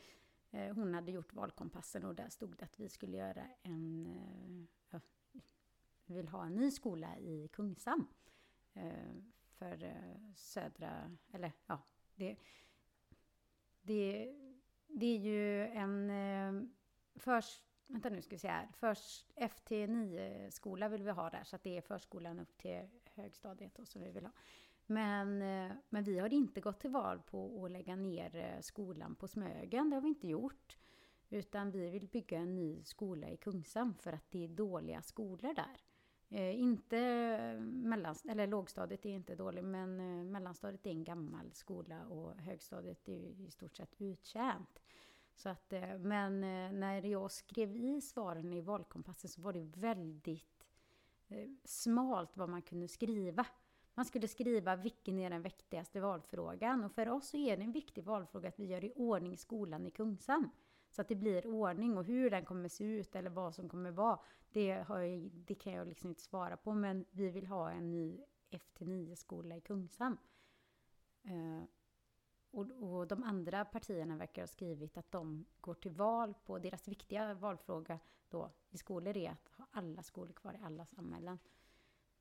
[0.51, 4.07] eh, Hon hade gjort valkompassen och där stod det att vi skulle göra en...
[4.07, 5.01] eh, Ja,
[6.05, 8.07] vi vill ha en ny skola i Kungshamn.
[8.73, 9.15] eh,
[9.59, 11.17] För eh, södra...
[11.33, 11.79] Eller ja,
[12.15, 12.37] det...
[13.87, 14.35] Det,
[14.87, 16.11] det är ju en...
[16.11, 16.69] eh,
[17.19, 18.69] Först, vänta nu ska vi se här.
[18.73, 21.45] Först FT9-skola vill vi ha där.
[21.45, 24.33] Så att det är förskolan upp till högstadiet och som vi vill ha.
[24.87, 29.15] Men, eh, men vi har inte gått till val på att lägga ner eh, skolan
[29.15, 29.91] på Smögen.
[29.91, 30.79] Det har vi inte gjort.
[31.29, 35.55] Utan vi vill bygga en ny skola i Kungshamn för att det är dåliga skolor
[35.55, 35.81] där.
[36.29, 41.53] Eh, inte eh, mellanst- eller lågstadiet är inte dåligt, men eh, mellanstadiet är en gammal
[41.53, 44.81] skola och högstadiet är ju i stort sett uttjänt.
[45.35, 49.63] Så att, eh, men eh, när jag skrev i svaren i valkompassen så var det
[49.63, 50.67] väldigt
[51.29, 53.47] eh, smalt vad man kunde skriva.
[53.95, 57.73] Man skulle skriva vilken är den viktigaste valfrågan och för oss så är det en
[57.73, 60.51] viktig valfråga att vi gör i ordning skolan i Kungshamn.
[60.97, 63.91] Så att det blir ordning och hur den kommer se ut eller vad som kommer
[63.91, 64.19] vara,
[64.53, 66.75] det, har jag, det kan jag liksom inte svara på.
[66.75, 70.19] Men vi vill ha en ny FT9-skola i Kungshamn.
[71.23, 71.65] Eh,
[72.51, 76.89] och, och de andra partierna verkar ha skrivit att de går till val på, deras
[76.89, 81.39] viktiga valfråga då i skolor är att ha alla skolor kvar i alla samhällen.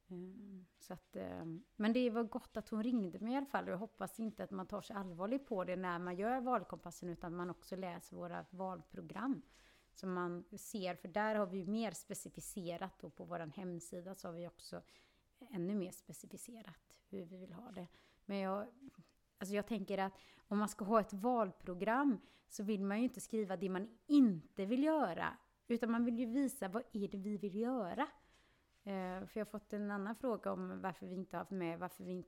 [0.08, 3.68] Ehm, så att, ehm, men det var gott att hon ringde mig i alla fall
[3.68, 7.36] jag hoppas inte att man tar sig allvarligt på det när man gör valkompassen utan
[7.36, 9.42] man också läser våra valprogram.
[9.94, 14.34] Som man ser, för där har vi mer specificerat och på vår hemsida så har
[14.34, 14.82] vi också
[15.40, 17.88] ännu mer specificerat hur vi vill ha det.
[18.26, 18.68] Men jag,
[19.38, 20.14] alltså jag tänker att
[20.48, 24.66] om man ska ha ett valprogram så vill man ju inte skriva det man inte
[24.66, 25.38] vill göra
[25.68, 28.08] utan man vill ju visa vad är det vi vill göra.
[28.86, 31.80] Eh, för jag har fått en annan fråga om varför vi inte har haft med
[31.80, 32.24] varför vi, in-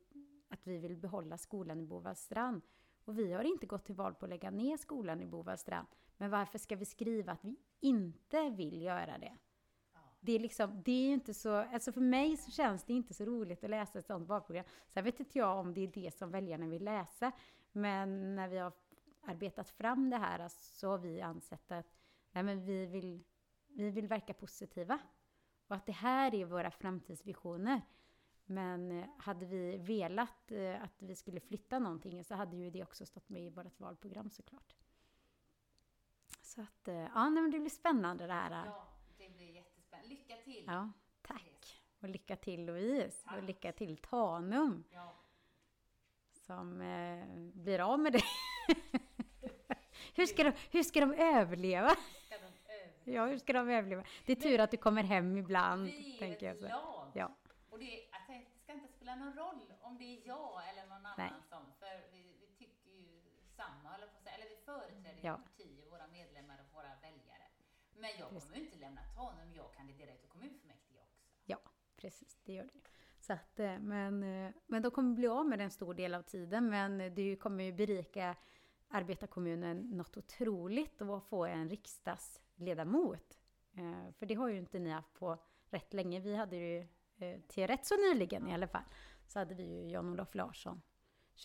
[0.50, 2.62] att vi vill behålla skolan i Bovallstrand.
[3.06, 5.88] Och vi har inte gått till val på att lägga ner skolan i Bovallstrand.
[6.18, 9.38] Men varför ska vi skriva att vi inte vill göra det?
[10.20, 13.14] Det är liksom, det är ju inte så, alltså för mig så känns det inte
[13.14, 14.66] så roligt att läsa ett sånt valprogram.
[14.88, 17.32] Sen vet inte jag om det är det som väljarna vill läsa,
[17.72, 18.72] men när vi har
[19.22, 21.98] arbetat fram det här så har vi ansett att
[22.32, 23.24] nej men vi vill,
[23.68, 25.00] vi vill verka positiva.
[25.68, 27.82] Och att det här är våra framtidsvisioner.
[28.46, 32.84] Men eh, hade vi velat eh, att vi skulle flytta någonting så hade ju det
[32.84, 34.76] också stått med i vårt valprogram såklart.
[36.42, 38.66] Så att, eh, ja, men det blir spännande det här.
[38.66, 38.88] Ja,
[39.18, 40.10] det blir jättespännande.
[40.10, 40.64] Lycka till!
[40.68, 40.92] Ja,
[41.22, 41.84] tack!
[42.00, 43.24] Och lycka till Louise!
[43.24, 43.38] Tack.
[43.38, 44.84] Och lycka till Tanum!
[44.92, 45.16] Ja.
[46.32, 48.24] Som eh, blir av med det.
[50.16, 51.96] hur, ska de, hur ska de överleva?
[53.08, 54.04] Ja, hur ska de överleva?
[54.26, 56.56] Det är tur att du kommer hem ibland, Vi är tänker jag.
[56.56, 56.68] ett Så.
[56.68, 57.12] lag.
[57.16, 57.36] Ja.
[57.70, 61.06] Och det, alltså, det ska inte spela någon roll om det är jag eller någon
[61.06, 61.32] annan Nej.
[61.50, 63.22] som, för vi, vi tycker ju
[63.56, 65.38] samma, eller, på eller vi företräder Ja.
[65.38, 67.48] partier, våra medlemmar och våra väljare.
[67.96, 68.44] Men jag Precis.
[68.44, 71.22] kommer ju inte lämna Tanum, jag kandiderar till kommunfullmäktige också.
[71.46, 71.58] Ja,
[71.96, 72.80] precis, det gör det.
[73.20, 76.22] Så att, eh, men, eh, men de kommer bli av med en stor del av
[76.22, 78.36] tiden, men det kommer ju berika
[78.90, 81.70] arbetarkommunen något otroligt att få en
[82.58, 83.40] riksdagsledamot.
[83.74, 85.38] Eh, För det har ju inte ni haft på
[85.70, 86.20] rätt länge.
[86.20, 86.88] Vi hade ju
[87.18, 88.84] eh, till rätt så nyligen i alla fall,
[89.28, 90.82] så hade vi ju Jan-Olof Larsson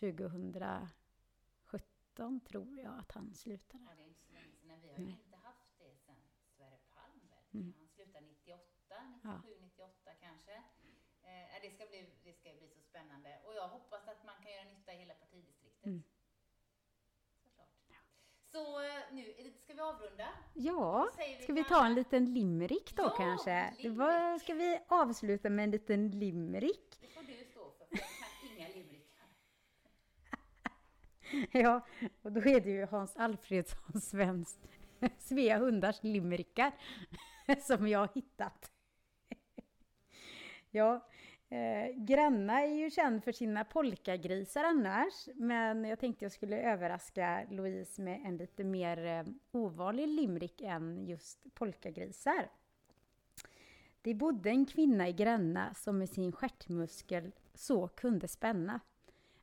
[0.01, 3.85] 2017 tror jag att han slutade.
[3.89, 6.17] Ja, det är inte så länge sedan, vi har ju inte haft det sedan
[6.57, 7.21] Sverre Palm?
[7.55, 7.75] Mm.
[7.79, 8.63] Han slutade 98,
[9.23, 9.41] Ja.
[9.45, 10.53] 97, 98 kanske.
[11.23, 13.41] Eh, det, ska bli, det ska bli så spännande.
[13.47, 15.87] Och jag hoppas att man kan göra nytta i hela partidistriktet.
[15.87, 16.03] Mm.
[17.45, 17.69] Såklart.
[18.53, 20.29] Så eh, nu ska vi avrunda.
[20.55, 23.75] Ja, vi ska vi ta en liten limerick då Ja, kanske?
[23.89, 24.43] var, limerick.
[24.43, 26.99] ska vi avsluta med en liten limerick?
[27.01, 28.09] Det får du stå för, för jag
[28.47, 29.27] kan inga limerickar.
[31.63, 31.87] Ja,
[32.23, 34.69] och då är det ju Hans Alfredsson Svenskt
[35.19, 36.73] Svea Hundars limerickar
[37.61, 38.71] som jag har hittat.
[40.71, 41.07] Ja,
[41.53, 47.47] eh, Gränna är ju känd för sina polkagrisar annars, men jag tänkte jag skulle överraska
[47.51, 52.51] Louise med en lite mer eh, ovanlig limerick än just polkagrisar.
[54.03, 58.81] Det bodde en kvinna i Gränna som med sin stjärtmuskel så kunde spänna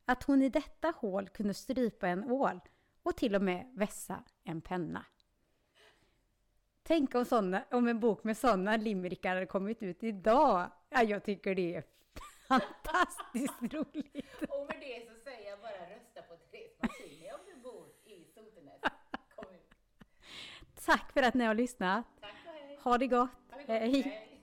[0.05, 2.60] att hon i detta hål kunde strypa en ål
[3.03, 5.05] och till och med vässa en penna.
[6.84, 10.72] Tänk om, såna, om en bok med sådana limerickar hade kommit ut idag.
[10.89, 11.84] Ja, jag tycker det är
[12.50, 14.26] fantastiskt roligt.
[14.50, 18.26] Och med det så säger jag bara rösta på Therese Martini om du bor i
[18.36, 18.82] Sotenäs
[19.36, 19.60] kommun.
[20.86, 22.06] Tack för att ni har lyssnat.
[22.22, 22.80] Tack och hej!
[22.84, 23.30] Ha det gott.
[23.52, 23.68] Ha det gott.
[23.68, 24.02] Hej.
[24.02, 24.38] Hej.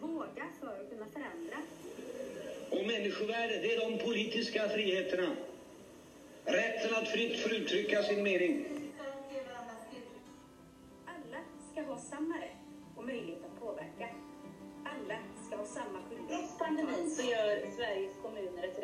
[0.00, 1.56] Våga för att kunna förändra.
[2.70, 5.36] Och människovärde, det är de politiska friheterna.
[6.44, 8.64] Rätten att fritt få uttrycka sin mening.
[11.06, 11.40] Alla
[11.72, 14.08] ska ha samma rätt och möjlighet att påverka.
[14.84, 16.28] Alla ska ha samma skyldighet.
[16.28, 18.78] Trots pandemin så gör Sveriges kommuner ett